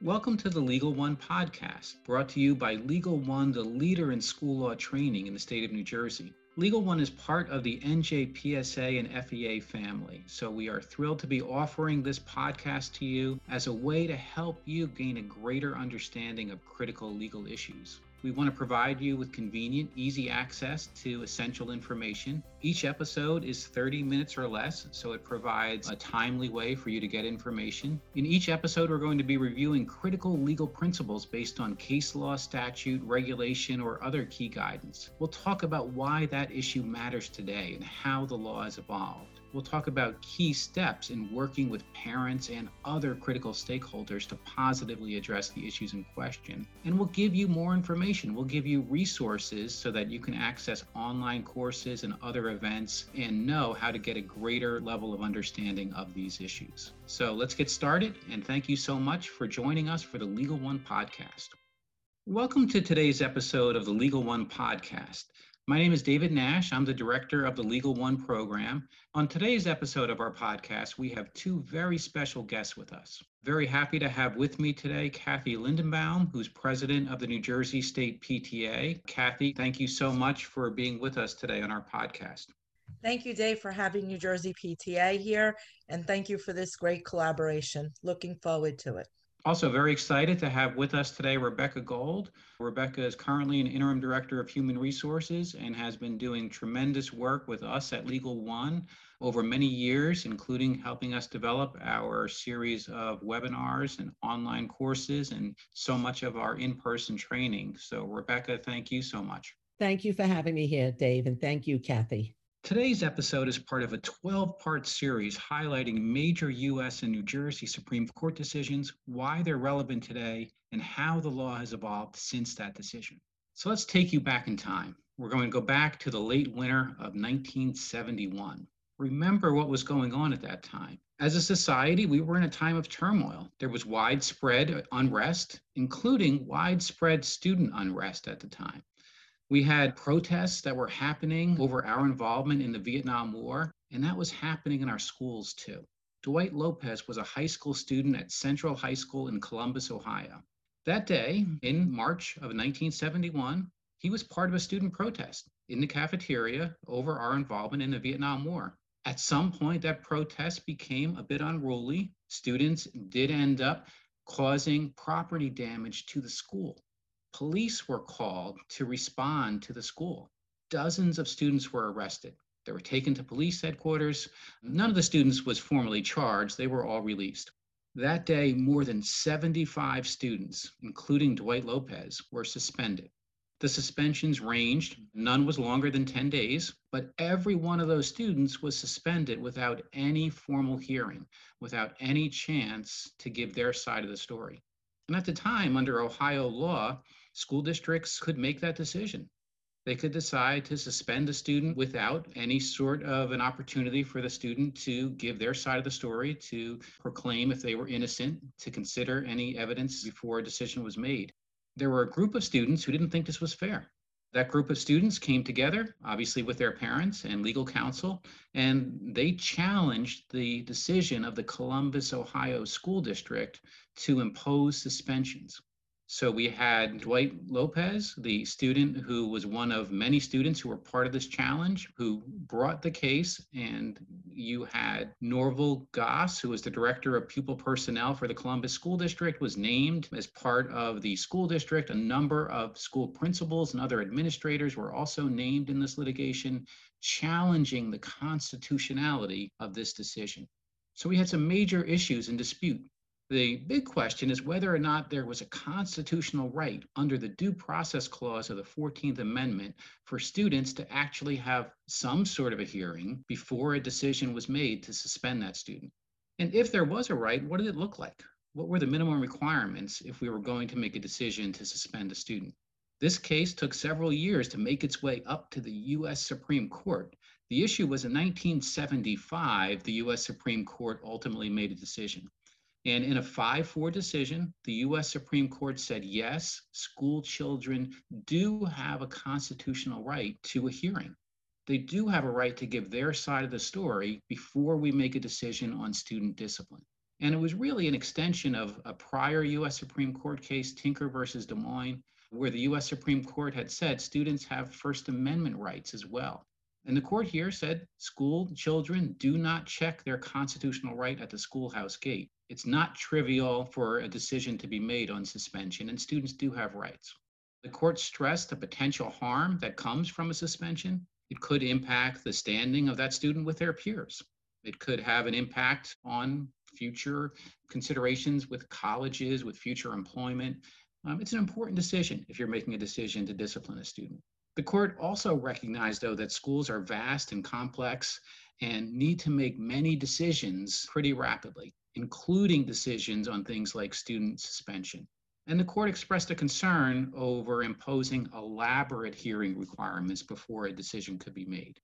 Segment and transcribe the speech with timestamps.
[0.00, 4.20] Welcome to the Legal One podcast, brought to you by Legal One, the leader in
[4.20, 6.32] school law training in the state of New Jersey.
[6.54, 11.26] Legal One is part of the NJPSA and FEA family, so we are thrilled to
[11.26, 15.76] be offering this podcast to you as a way to help you gain a greater
[15.76, 17.98] understanding of critical legal issues.
[18.24, 22.42] We want to provide you with convenient, easy access to essential information.
[22.60, 26.98] Each episode is 30 minutes or less, so it provides a timely way for you
[26.98, 28.00] to get information.
[28.16, 32.34] In each episode, we're going to be reviewing critical legal principles based on case law,
[32.34, 35.10] statute, regulation, or other key guidance.
[35.20, 39.37] We'll talk about why that issue matters today and how the law has evolved.
[39.52, 45.16] We'll talk about key steps in working with parents and other critical stakeholders to positively
[45.16, 46.66] address the issues in question.
[46.84, 48.34] And we'll give you more information.
[48.34, 53.46] We'll give you resources so that you can access online courses and other events and
[53.46, 56.92] know how to get a greater level of understanding of these issues.
[57.06, 58.16] So let's get started.
[58.30, 61.48] And thank you so much for joining us for the Legal One podcast.
[62.26, 65.24] Welcome to today's episode of the Legal One podcast.
[65.68, 66.72] My name is David Nash.
[66.72, 68.88] I'm the director of the Legal One program.
[69.14, 73.22] On today's episode of our podcast, we have two very special guests with us.
[73.44, 77.82] Very happy to have with me today Cathy Lindenbaum, who's president of the New Jersey
[77.82, 79.06] State PTA.
[79.06, 82.46] Cathy, thank you so much for being with us today on our podcast.
[83.02, 85.54] Thank you, Dave, for having New Jersey PTA here,
[85.90, 87.92] and thank you for this great collaboration.
[88.02, 89.06] Looking forward to it.
[89.44, 92.32] Also, very excited to have with us today Rebecca Gold.
[92.58, 97.46] Rebecca is currently an interim director of human resources and has been doing tremendous work
[97.46, 98.86] with us at Legal One
[99.20, 105.56] over many years, including helping us develop our series of webinars and online courses and
[105.72, 107.76] so much of our in person training.
[107.78, 109.54] So, Rebecca, thank you so much.
[109.78, 112.37] Thank you for having me here, Dave, and thank you, Cathy.
[112.64, 117.02] Today's episode is part of a 12 part series highlighting major U.S.
[117.02, 121.72] and New Jersey Supreme Court decisions, why they're relevant today, and how the law has
[121.72, 123.20] evolved since that decision.
[123.54, 124.96] So let's take you back in time.
[125.16, 128.66] We're going to go back to the late winter of 1971.
[128.98, 130.98] Remember what was going on at that time.
[131.20, 133.48] As a society, we were in a time of turmoil.
[133.60, 138.82] There was widespread unrest, including widespread student unrest at the time.
[139.50, 144.18] We had protests that were happening over our involvement in the Vietnam War, and that
[144.18, 145.86] was happening in our schools too.
[146.22, 150.42] Dwight Lopez was a high school student at Central High School in Columbus, Ohio.
[150.84, 155.86] That day, in March of 1971, he was part of a student protest in the
[155.86, 158.76] cafeteria over our involvement in the Vietnam War.
[159.06, 162.12] At some point, that protest became a bit unruly.
[162.26, 163.88] Students did end up
[164.26, 166.82] causing property damage to the school
[167.38, 170.28] police were called to respond to the school.
[170.70, 172.34] Dozens of students were arrested.
[172.66, 174.28] They were taken to police headquarters.
[174.60, 177.52] None of the students was formally charged, they were all released.
[177.94, 183.08] That day, more than 75 students, including Dwight Lopez, were suspended.
[183.60, 188.62] The suspensions ranged, none was longer than 10 days, but every one of those students
[188.62, 191.24] was suspended without any formal hearing,
[191.60, 194.60] without any chance to give their side of the story.
[195.06, 197.00] And at the time, under Ohio law,
[197.38, 199.30] school districts could make that decision.
[199.86, 204.28] They could decide to suspend a student without any sort of an opportunity for the
[204.28, 208.72] student to give their side of the story, to proclaim if they were innocent, to
[208.72, 211.32] consider any evidence before a decision was made.
[211.76, 213.88] There were a group of students who didn't think this was fair.
[214.32, 219.32] That group of students came together, obviously with their parents and legal counsel, and they
[219.32, 223.60] challenged the decision of the Columbus, Ohio School District
[223.98, 225.60] to impose suspensions.
[226.10, 230.78] So we had Dwight Lopez, the student who was one of many students who were
[230.78, 233.44] part of this challenge, who brought the case.
[233.54, 238.72] And you had Norval Goss, who was the director of pupil personnel for the Columbus
[238.72, 241.90] School District, was named as part of the school district.
[241.90, 246.66] A number of school principals and other administrators were also named in this litigation,
[247.02, 250.48] challenging the constitutionality of this decision.
[250.94, 252.80] So we had some major issues in dispute
[253.30, 257.52] the big question is whether or not there was a constitutional right under the Due
[257.52, 262.64] Process Clause of the 14th Amendment for students to actually have some sort of a
[262.64, 265.92] hearing before a decision was made to suspend that student.
[266.38, 268.22] And if there was a right, what did it look like?
[268.54, 272.10] What were the minimum requirements if we were going to make a decision to suspend
[272.10, 272.54] a student?
[272.98, 277.14] This case took several years to make its way up to the US Supreme Court.
[277.50, 282.30] The issue was in 1975, the US Supreme Court ultimately made a decision.
[282.84, 287.92] And in a 5 4 decision, the US Supreme Court said yes, school children
[288.26, 291.14] do have a constitutional right to a hearing.
[291.66, 295.16] They do have a right to give their side of the story before we make
[295.16, 296.84] a decision on student discipline.
[297.20, 301.46] And it was really an extension of a prior US Supreme Court case, Tinker versus
[301.46, 306.06] Des Moines, where the US Supreme Court had said students have First Amendment rights as
[306.06, 306.46] well.
[306.86, 311.38] And the court here said school children do not check their constitutional right at the
[311.38, 312.30] schoolhouse gate.
[312.48, 316.74] It's not trivial for a decision to be made on suspension, and students do have
[316.74, 317.14] rights.
[317.62, 321.06] The court stressed the potential harm that comes from a suspension.
[321.28, 324.22] It could impact the standing of that student with their peers.
[324.64, 327.32] It could have an impact on future
[327.68, 330.56] considerations with colleges, with future employment.
[331.04, 334.20] Um, it's an important decision if you're making a decision to discipline a student.
[334.58, 338.20] The court also recognized, though, that schools are vast and complex
[338.60, 345.06] and need to make many decisions pretty rapidly, including decisions on things like student suspension.
[345.46, 351.34] And the court expressed a concern over imposing elaborate hearing requirements before a decision could
[351.34, 351.78] be made.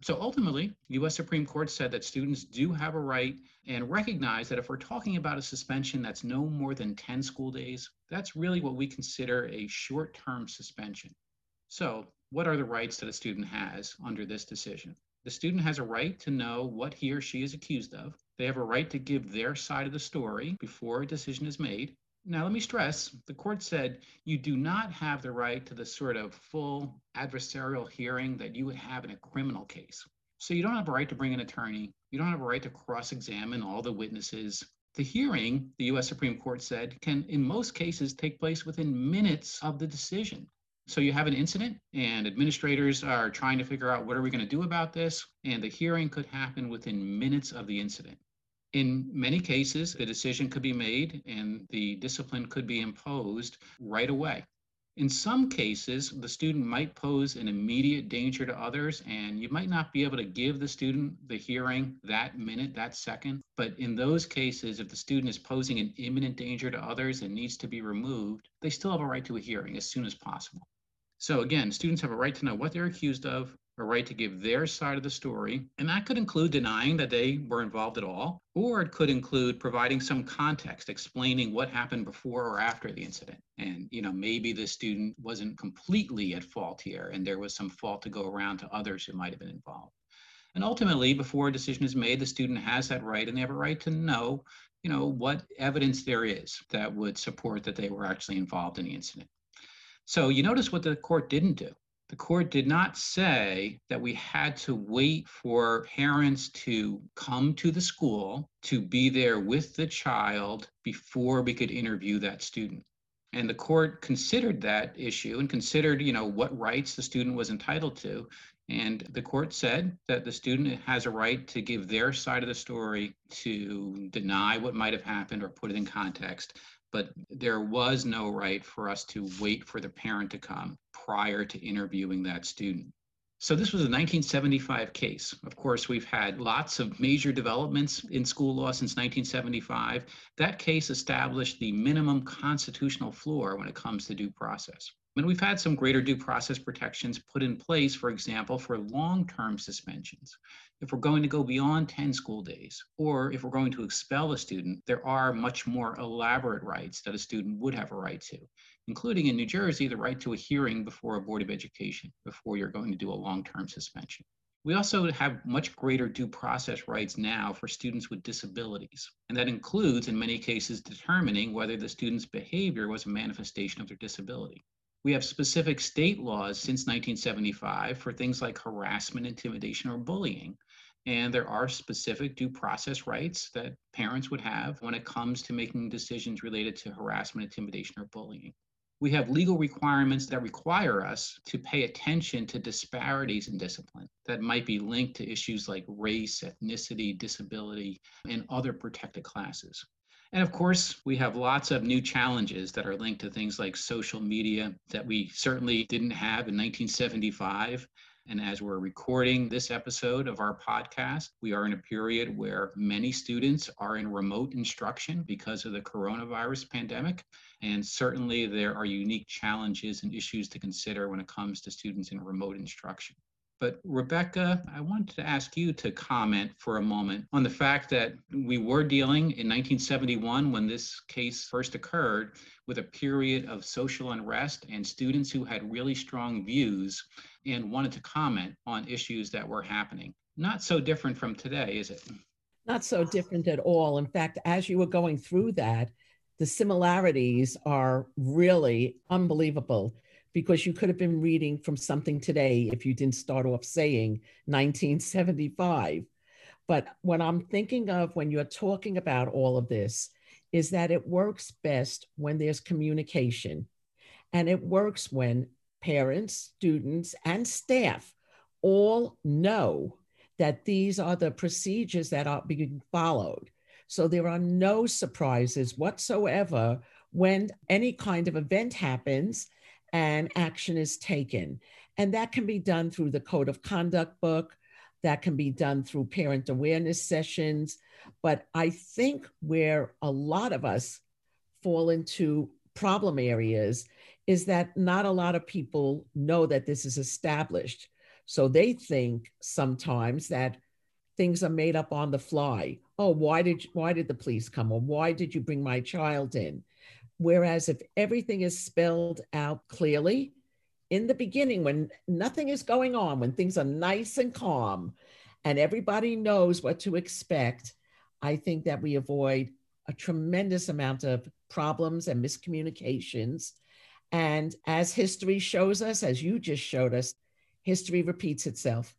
[0.00, 3.36] So ultimately, the US Supreme Court said that students do have a right
[3.66, 7.50] and recognize that if we're talking about a suspension that's no more than 10 school
[7.50, 11.14] days, that's really what we consider a short-term suspension.
[11.76, 14.94] So what are the rights that a student has under this decision?
[15.24, 18.16] The student has a right to know what he or she is accused of.
[18.38, 21.58] They have a right to give their side of the story before a decision is
[21.58, 21.96] made.
[22.24, 25.84] Now, let me stress the court said you do not have the right to the
[25.84, 30.06] sort of full adversarial hearing that you would have in a criminal case.
[30.38, 31.92] So, you don't have a right to bring an attorney.
[32.12, 34.64] You don't have a right to cross examine all the witnesses.
[34.94, 39.60] The hearing, the US Supreme Court said, can in most cases take place within minutes
[39.60, 40.46] of the decision.
[40.86, 44.30] So you have an incident and administrators are trying to figure out what are we
[44.30, 48.18] going to do about this and the hearing could happen within minutes of the incident.
[48.74, 54.10] In many cases, the decision could be made and the discipline could be imposed right
[54.10, 54.44] away.
[54.96, 59.68] In some cases, the student might pose an immediate danger to others, and you might
[59.68, 63.40] not be able to give the student the hearing that minute, that second.
[63.56, 67.34] But in those cases, if the student is posing an imminent danger to others and
[67.34, 70.14] needs to be removed, they still have a right to a hearing as soon as
[70.14, 70.64] possible.
[71.18, 74.14] So again, students have a right to know what they're accused of, a right to
[74.14, 77.98] give their side of the story, and that could include denying that they were involved
[77.98, 82.92] at all, or it could include providing some context, explaining what happened before or after
[82.92, 83.38] the incident.
[83.58, 87.68] And, you know, maybe the student wasn't completely at fault here, and there was some
[87.68, 89.92] fault to go around to others who might have been involved.
[90.54, 93.50] And ultimately, before a decision is made, the student has that right, and they have
[93.50, 94.44] a right to know,
[94.84, 98.84] you know, what evidence there is that would support that they were actually involved in
[98.84, 99.28] the incident.
[100.06, 101.74] So you notice what the court didn't do
[102.10, 107.70] the court did not say that we had to wait for parents to come to
[107.70, 112.84] the school to be there with the child before we could interview that student.
[113.32, 117.50] And the court considered that issue and considered, you know, what rights the student was
[117.50, 118.28] entitled to.
[118.68, 122.48] And the court said that the student has a right to give their side of
[122.48, 126.58] the story, to deny what might have happened or put it in context,
[126.94, 131.44] but there was no right for us to wait for the parent to come prior
[131.44, 132.86] to interviewing that student.
[133.40, 135.34] So this was a 1975 case.
[135.44, 140.06] Of course, we've had lots of major developments in school law since 1975.
[140.36, 144.88] That case established the minimum constitutional floor when it comes to due process.
[145.16, 149.58] And we've had some greater due process protections put in place, for example, for long-term
[149.58, 150.36] suspensions.
[150.80, 154.32] If we're going to go beyond 10 school days, or if we're going to expel
[154.32, 158.20] a student, there are much more elaborate rights that a student would have a right
[158.22, 158.38] to,
[158.88, 162.56] including in New Jersey, the right to a hearing before a Board of Education, before
[162.56, 164.24] you're going to do a long-term suspension.
[164.64, 169.10] We also have much greater due process rights now for students with disabilities.
[169.28, 173.88] And that includes, in many cases, determining whether the student's behavior was a manifestation of
[173.88, 174.64] their disability.
[175.04, 180.56] We have specific state laws since 1975 for things like harassment, intimidation, or bullying.
[181.04, 185.52] And there are specific due process rights that parents would have when it comes to
[185.52, 188.54] making decisions related to harassment, intimidation, or bullying.
[189.00, 194.40] We have legal requirements that require us to pay attention to disparities in discipline that
[194.40, 199.84] might be linked to issues like race, ethnicity, disability, and other protected classes.
[200.34, 203.76] And of course, we have lots of new challenges that are linked to things like
[203.76, 207.86] social media that we certainly didn't have in 1975.
[208.26, 212.72] And as we're recording this episode of our podcast, we are in a period where
[212.74, 217.22] many students are in remote instruction because of the coronavirus pandemic.
[217.62, 222.10] And certainly there are unique challenges and issues to consider when it comes to students
[222.10, 223.14] in remote instruction.
[223.64, 227.88] But Rebecca, I wanted to ask you to comment for a moment on the fact
[227.88, 232.32] that we were dealing in 1971, when this case first occurred,
[232.66, 237.02] with a period of social unrest and students who had really strong views
[237.46, 240.12] and wanted to comment on issues that were happening.
[240.36, 242.02] Not so different from today, is it?
[242.66, 243.96] Not so different at all.
[243.96, 245.88] In fact, as you were going through that,
[246.38, 249.94] the similarities are really unbelievable
[250.34, 254.20] because you could have been reading from something today if you didn't start off saying
[254.46, 256.04] 1975.
[256.66, 260.10] But what I'm thinking of when you're talking about all of this
[260.52, 263.66] is that it works best when there's communication.
[264.32, 265.48] And it works when
[265.82, 268.12] parents, students, and staff
[268.60, 269.98] all know
[270.38, 273.50] that these are the procedures that are being followed.
[273.86, 276.80] So there are no surprises whatsoever
[277.12, 279.46] when any kind of event happens
[279.94, 281.60] and action is taken.
[281.96, 284.58] And that can be done through the Code of Conduct book,
[285.04, 287.78] that can be done through parent awareness sessions.
[288.20, 291.00] But I think where a lot of us
[291.62, 293.86] fall into problem areas
[294.26, 297.88] is that not a lot of people know that this is established.
[298.26, 300.56] So they think sometimes that
[301.16, 302.78] things are made up on the fly.
[302.98, 306.34] Oh, why did why did the police come or why did you bring my child
[306.34, 306.64] in?
[307.18, 310.32] Whereas if everything is spelled out clearly
[310.90, 314.94] in the beginning, when nothing is going on, when things are nice and calm
[315.44, 317.74] and everybody knows what to expect,
[318.20, 319.50] I think that we avoid
[319.86, 323.52] a tremendous amount of problems and miscommunications.
[324.12, 327.14] And as history shows us, as you just showed us,
[327.62, 328.94] history repeats itself.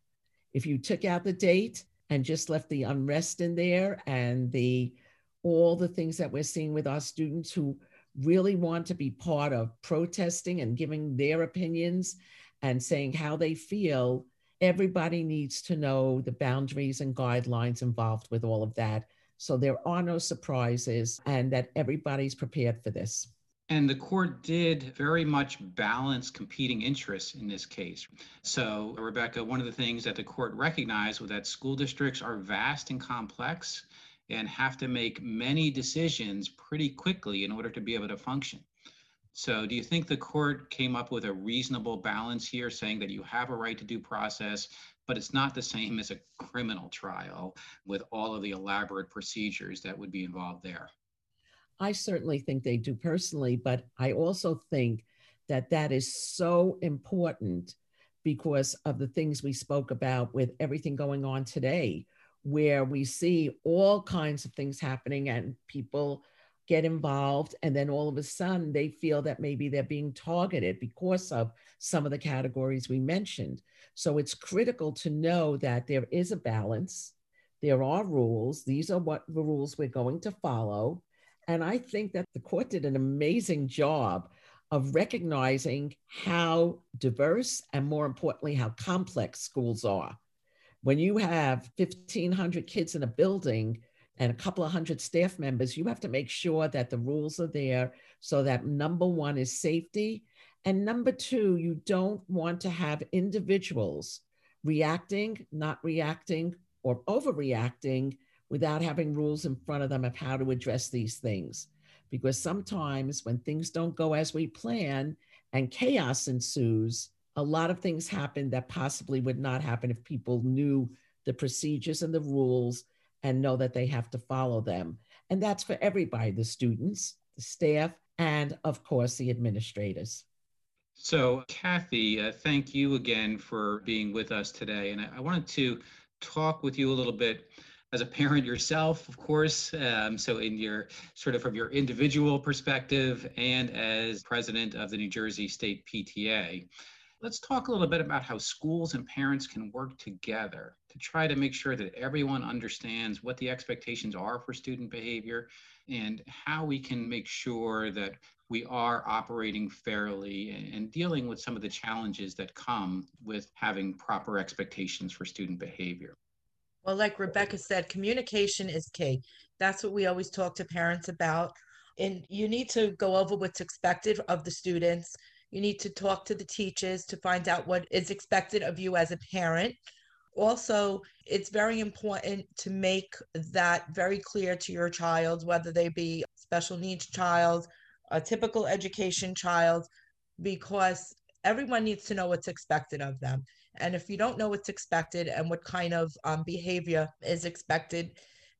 [0.54, 4.94] If you took out the date and just left the unrest in there and the
[5.42, 7.78] all the things that we're seeing with our students who
[8.22, 12.16] really want to be part of protesting and giving their opinions
[12.62, 14.26] and saying how they feel,
[14.60, 19.08] everybody needs to know the boundaries and guidelines involved with all of that.
[19.38, 23.28] So there are no surprises and that everybody's prepared for this.
[23.68, 28.06] And the court did very much balance competing interests in this case.
[28.42, 32.36] So, Rebecca, one of the things that the court recognized was that school districts are
[32.36, 33.86] vast and complex
[34.30, 38.60] and have to make many decisions pretty quickly in order to be able to function.
[39.32, 43.10] So, do you think the court came up with a reasonable balance here, saying that
[43.10, 44.68] you have a right to due process,
[45.06, 47.54] but it's not the same as a criminal trial
[47.86, 50.88] with all of the elaborate procedures that would be involved there?
[51.78, 55.04] I certainly think they do personally, but I also think
[55.48, 57.74] that that is so important
[58.24, 62.06] because of the things we spoke about with everything going on today
[62.46, 66.22] where we see all kinds of things happening and people
[66.68, 70.78] get involved and then all of a sudden they feel that maybe they're being targeted
[70.78, 71.50] because of
[71.80, 73.62] some of the categories we mentioned.
[73.94, 77.14] So it's critical to know that there is a balance.
[77.62, 78.62] There are rules.
[78.62, 81.02] These are what the rules we're going to follow.
[81.48, 84.28] And i think that the court did an amazing job
[84.70, 90.16] of recognizing how diverse and more importantly how complex schools are
[90.86, 93.80] when you have 1,500 kids in a building
[94.18, 97.40] and a couple of hundred staff members, you have to make sure that the rules
[97.40, 100.22] are there so that number one is safety.
[100.64, 104.20] And number two, you don't want to have individuals
[104.62, 108.16] reacting, not reacting, or overreacting
[108.48, 111.66] without having rules in front of them of how to address these things.
[112.12, 115.16] Because sometimes when things don't go as we plan
[115.52, 120.42] and chaos ensues, a lot of things happen that possibly would not happen if people
[120.42, 120.88] knew
[121.26, 122.84] the procedures and the rules
[123.22, 124.98] and know that they have to follow them.
[125.30, 130.24] And that's for everybody the students, the staff, and of course, the administrators.
[130.94, 134.92] So, Cathy, uh, thank you again for being with us today.
[134.92, 135.80] And I, I, wanted to
[136.22, 137.50] talk with you a little bit
[137.92, 139.74] as a parent yourself, of course.
[139.74, 144.96] Um, so, in your sort of from your individual perspective and as president of the
[144.96, 146.66] New Jersey State PTA.
[147.22, 151.26] Let's talk a little bit about how schools and parents can work together to try
[151.26, 155.48] to make sure that everyone understands what the expectations are for student behavior
[155.88, 158.16] and how we can make sure that
[158.50, 163.94] we are operating fairly and dealing with some of the challenges that come with having
[163.94, 166.18] proper expectations for student behavior.
[166.84, 169.22] Well, like Rebecca said, communication is key.
[169.58, 171.52] That's what we always talk to parents about.
[171.98, 175.16] And you need to go over what's expected of the students
[175.50, 178.96] you need to talk to the teachers to find out what is expected of you
[178.96, 179.74] as a parent.
[180.36, 183.14] Also, it's very important to make
[183.52, 187.66] that very clear to your child, whether they be special needs child,
[188.10, 189.86] a typical education child,
[190.42, 193.42] because everyone needs to know what's expected of them.
[193.78, 198.10] And if you don't know what's expected and what kind of um, behavior is expected,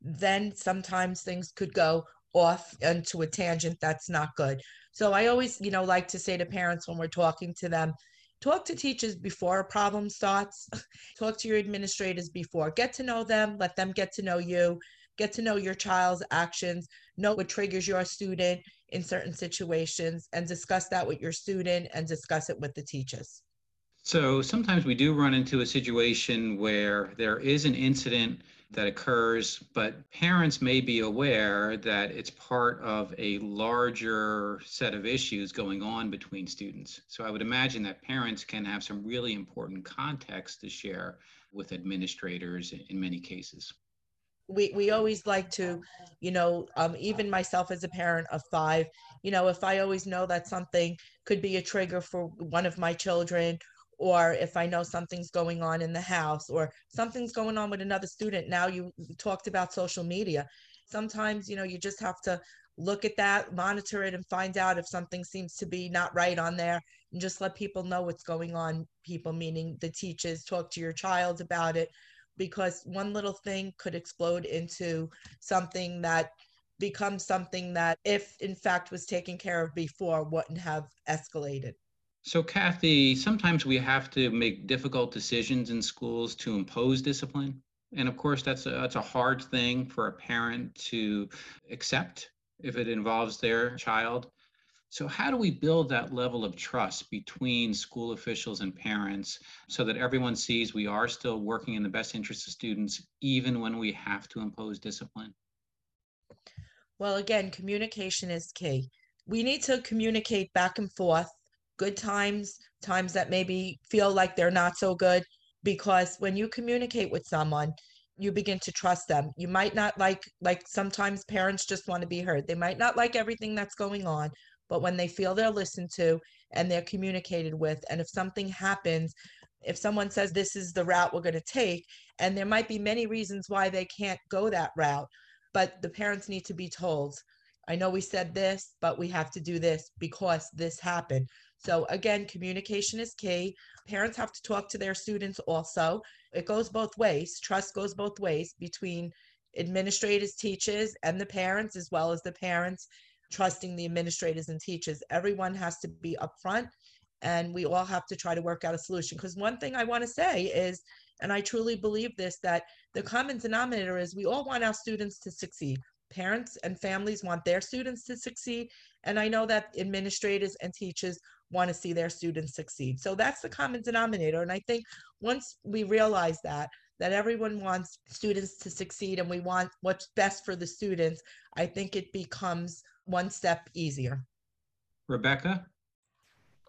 [0.00, 2.04] then sometimes things could go
[2.36, 4.60] off into a tangent that's not good.
[4.92, 7.92] So I always, you know, like to say to parents when we're talking to them,
[8.40, 10.68] talk to teachers before a problem starts,
[11.18, 14.78] talk to your administrators before, get to know them, let them get to know you.
[15.18, 20.46] get to know your child's actions, know what triggers your student in certain situations, and
[20.46, 23.42] discuss that with your student and discuss it with the teachers.
[24.02, 29.58] So sometimes we do run into a situation where there is an incident that occurs,
[29.74, 35.82] but parents may be aware that it's part of a larger set of issues going
[35.82, 37.00] on between students.
[37.06, 41.18] So I would imagine that parents can have some really important context to share
[41.52, 43.72] with administrators in many cases.
[44.48, 45.80] We, we always like to,
[46.20, 48.86] you know, um, even myself as a parent of five,
[49.22, 52.78] you know, if I always know that something could be a trigger for one of
[52.78, 53.58] my children
[53.98, 57.80] or if I know something's going on in the house or something's going on with
[57.80, 58.48] another student.
[58.48, 60.46] Now you talked about social media.
[60.86, 62.40] Sometimes, you know, you just have to
[62.78, 66.38] look at that, monitor it, and find out if something seems to be not right
[66.38, 66.80] on there
[67.12, 68.86] and just let people know what's going on.
[69.04, 71.88] People, meaning the teachers, talk to your child about it
[72.36, 75.08] because one little thing could explode into
[75.40, 76.28] something that
[76.78, 81.72] becomes something that, if in fact was taken care of before, wouldn't have escalated.
[82.26, 87.62] So, Cathy, sometimes we have to make difficult decisions in schools to impose discipline.
[87.94, 91.28] And of course, that's a, that's a hard thing for a parent to
[91.70, 94.32] accept if it involves their child.
[94.88, 99.84] So, how do we build that level of trust between school officials and parents so
[99.84, 103.78] that everyone sees we are still working in the best interest of students, even when
[103.78, 105.32] we have to impose discipline?
[106.98, 108.90] Well, again, communication is key.
[109.28, 111.30] We need to communicate back and forth
[111.78, 115.22] good times, times that maybe feel like they're not so good.
[115.62, 117.72] Because when you communicate with someone,
[118.18, 119.30] you begin to trust them.
[119.36, 122.46] You might not like, like sometimes parents just want to be heard.
[122.46, 124.30] They might not like everything that's going on,
[124.68, 126.18] but when they feel they're listened to
[126.52, 129.12] and they're communicated with, and if something happens,
[129.62, 131.84] if someone says this is the route we're going to take,
[132.18, 135.08] and there might be many reasons why they can't go that route,
[135.52, 137.14] but the parents need to be told,
[137.68, 141.28] I know we said this, but we have to do this because this happened.
[141.58, 143.56] So again, communication is key.
[143.88, 146.00] Parents have to talk to their students also.
[146.32, 147.40] It goes both ways.
[147.40, 149.10] Trust goes both ways between
[149.58, 152.86] administrators, teachers, and the parents, as well as the parents
[153.32, 155.02] trusting the administrators and teachers.
[155.10, 156.68] Everyone has to be upfront
[157.22, 159.16] and we all have to try to work out a solution.
[159.16, 160.82] Because one thing I want to say is,
[161.20, 162.64] and I truly believe this, that
[162.94, 165.78] the common denominator is we all want our students to succeed
[166.10, 168.68] parents and families want their students to succeed.
[169.04, 171.18] And I know that administrators and teachers
[171.50, 173.00] want to see their students succeed.
[173.00, 174.42] So that's the common denominator.
[174.42, 174.84] And I think
[175.20, 180.44] once we realize that, that everyone wants students to succeed and we want what's best
[180.44, 181.22] for the students,
[181.56, 184.24] I think it becomes one step easier.
[185.08, 185.66] Rebecca?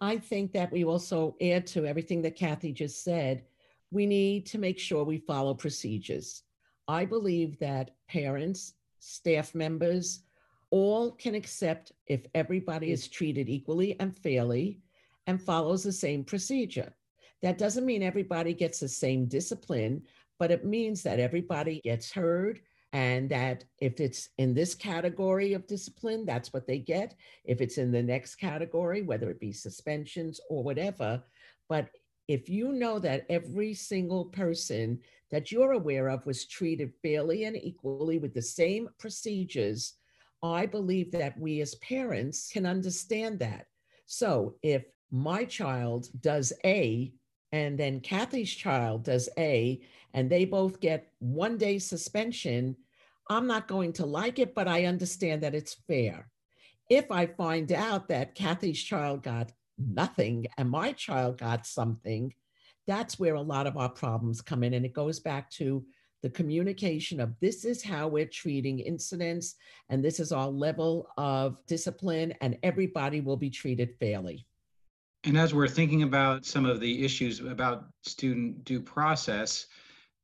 [0.00, 3.44] I think that we also add to everything that Cathy just said.
[3.90, 6.44] We need to make sure we follow procedures.
[6.86, 10.22] I believe that parents staff members,
[10.70, 14.80] all can accept if everybody is treated equally and fairly
[15.26, 16.92] and follows the same procedure.
[17.42, 20.02] That doesn't mean everybody gets the same discipline,
[20.38, 22.60] but it means that everybody gets heard
[22.92, 27.14] and that if it's in this category of discipline, that's what they get.
[27.44, 31.22] If it's in the next category, whether it be suspensions or whatever,
[31.68, 31.90] but
[32.28, 35.00] if you know that every single person
[35.30, 39.94] that you're aware of was treated fairly and equally with the same procedures,
[40.42, 43.66] I believe that we as parents can understand that.
[44.06, 47.12] So if my child does A
[47.52, 49.80] and then Cathy's child does A
[50.14, 52.76] and they both get one day suspension,
[53.28, 56.30] I'm not going to like it, but I understand that it's fair.
[56.88, 62.32] If I find out that Cathy's child got nothing and my child got something,
[62.88, 64.74] that's where a lot of our problems come in.
[64.74, 65.84] And it goes back to
[66.22, 69.54] the communication of this is how we're treating incidents
[69.88, 74.44] and this is our level of discipline and everybody will be treated fairly.
[75.24, 79.66] And as we're thinking about some of the issues about student due process,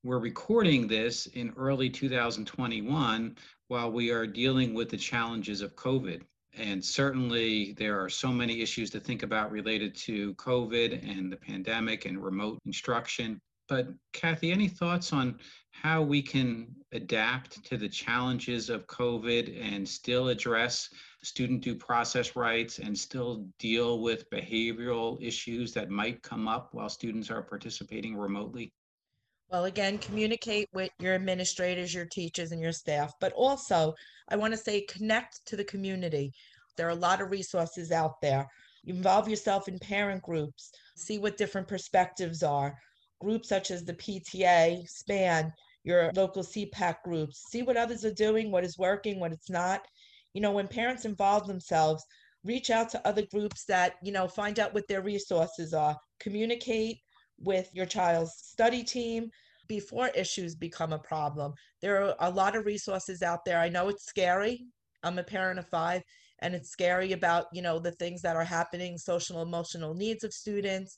[0.03, 3.37] we're recording this in early 2021
[3.69, 6.23] while we are dealing with the challenges of COVID.
[6.57, 11.37] And certainly, there are so many issues to think about related to COVID and the
[11.37, 13.41] pandemic and remote instruction.
[13.69, 15.39] But, Cathy, any thoughts on
[15.71, 20.91] how we can adapt to the challenges of COVID and still address
[21.23, 26.89] student due process rights and still deal with behavioral issues that might come up while
[26.89, 28.73] students are participating remotely?
[29.51, 33.95] Well, again, communicate with your administrators, your teachers, and your staff, but also
[34.29, 36.33] I want to say connect to the community.
[36.77, 38.49] There are a lot of resources out there.
[38.87, 42.77] involve yourself in parent groups, see what different perspectives are.
[43.21, 45.53] Groups such as the PTA, SPAN,
[45.85, 49.83] your local CPAC groups, see what others are doing, what is working, what it's not.
[50.33, 52.05] You know, when parents involve themselves,
[52.45, 56.99] reach out to other groups that, you know, find out what their resources are, communicate
[57.39, 59.31] with your child's study team
[59.69, 61.53] before issues become a problem.
[61.81, 63.59] There are a lot of resources out there.
[63.59, 64.67] I know it's scary.
[65.03, 66.03] I'm a parent of five
[66.41, 70.33] and it's scary about, you know, the things that are happening, social emotional needs of
[70.33, 70.97] students,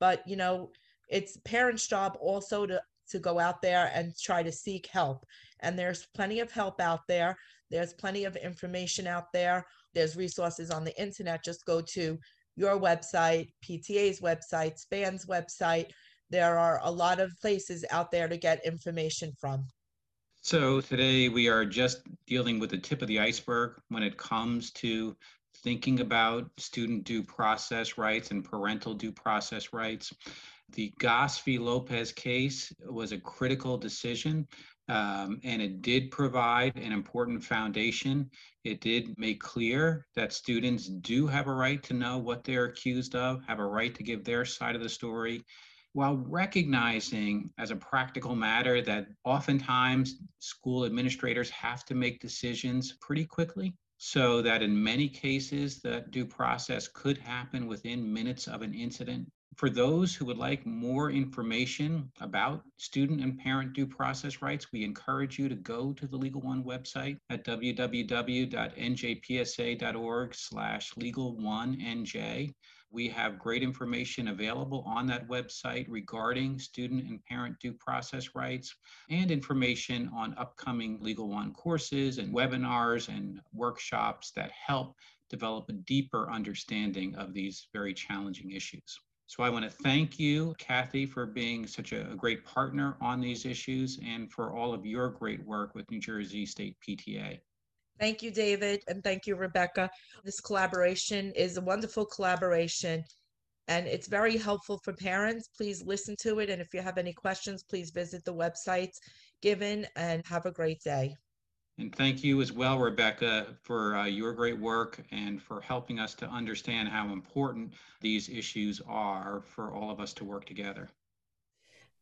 [0.00, 0.70] but you know,
[1.08, 5.24] it's parents' job also to to go out there and try to seek help.
[5.60, 7.36] And there's plenty of help out there.
[7.70, 9.64] There's plenty of information out there.
[9.94, 11.42] There's resources on the internet.
[11.42, 12.18] Just go to
[12.58, 15.90] your website, PTA's website, SPAN's website.
[16.30, 19.64] There are a lot of places out there to get information from.
[20.40, 24.70] So today we are just dealing with the tip of the iceberg when it comes
[24.72, 25.16] to
[25.62, 30.12] thinking about student due process rights and parental due process rights.
[30.70, 31.58] The Goss v.
[31.58, 34.46] Lopez case was a critical decision,
[34.88, 38.30] um, and it did provide an important foundation.
[38.64, 43.14] It did make clear that students do have a right to know what they're accused
[43.14, 45.44] of, have a right to give their side of the story,
[45.92, 53.24] while recognizing as a practical matter that oftentimes school administrators have to make decisions pretty
[53.24, 58.72] quickly so that in many cases that due process could happen within minutes of an
[58.72, 64.70] incident for those who would like more information about student and parent due process rights,
[64.72, 67.94] we encourage you to go to the Legal One website at www.njpsa.org
[70.34, 72.54] slash legal1nj.
[72.90, 78.76] We have great information available on that website regarding student and parent due process rights
[79.10, 84.94] and information on upcoming Legal One courses and webinars and workshops that help
[85.28, 89.00] develop a deeper understanding of these very challenging issues.
[89.28, 93.44] So I want to thank you, Cathy, for being such a, great partner on these
[93.44, 97.38] issues and for all of your great work with New Jersey State PTA.
[98.00, 99.90] Thank you, David, and thank you, Rebecca.
[100.24, 103.04] This collaboration is a wonderful collaboration
[103.68, 105.50] and it's very helpful for parents.
[105.54, 106.48] Please listen to it.
[106.48, 108.96] And if you have any questions, please visit the websites
[109.42, 111.14] given and have a great day.
[111.78, 116.12] And thank you as well, Rebecca, for uh, your great work and for helping us
[116.14, 120.88] to understand how important these issues are for all of us to work together.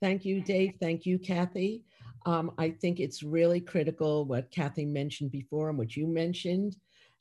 [0.00, 0.74] Thank you, Dave.
[0.80, 1.84] Thank you, Cathy.
[2.24, 6.76] Um, I think it's really critical what Cathy mentioned before and what you mentioned.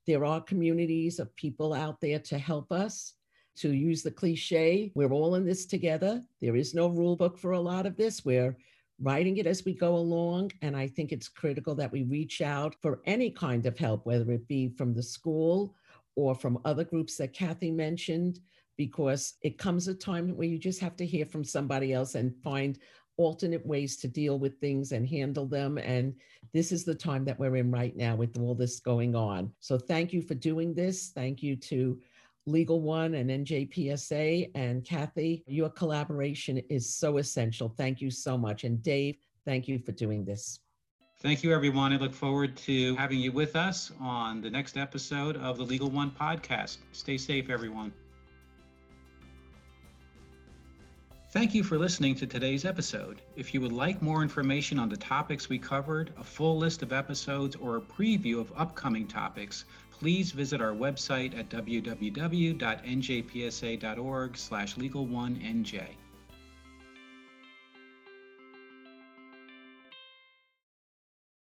[0.07, 3.13] There are communities of people out there to help us.
[3.59, 6.21] To use the cliche, we're all in this together.
[6.41, 8.25] There is no rule book for a lot of this.
[8.25, 8.57] We're
[9.01, 10.51] writing it as we go along.
[10.61, 14.31] And I think it's critical that we reach out for any kind of help, whether
[14.31, 15.75] it be from the school
[16.15, 18.39] or from other groups that Cathy mentioned,
[18.77, 22.35] because it comes a time where you just have to hear from somebody else and
[22.43, 22.79] find
[23.17, 25.77] alternate ways to deal with things and handle them.
[25.77, 26.13] And
[26.53, 29.51] this is the time that we're in right now with all this going on.
[29.59, 31.11] So thank you for doing this.
[31.15, 31.99] Thank you to
[32.45, 34.51] Legal One and NJPSA.
[34.55, 37.69] And Cathy, your collaboration is so essential.
[37.69, 38.63] Thank you so much.
[38.63, 40.59] And Dave, thank you for doing this.
[41.19, 41.93] Thank you, everyone.
[41.93, 45.89] I look forward to having you with us on the next episode of the Legal
[45.89, 46.77] One podcast.
[46.91, 47.93] Stay safe, everyone.
[51.31, 53.21] Thank you for listening to today's episode.
[53.35, 56.93] If you would like more information on the topics we covered, a full list of
[56.93, 59.65] episodes, or a preview of upcoming topics,
[59.99, 62.57] please visit our website at www.njpsa.org
[64.37, 65.81] slash legal1nj.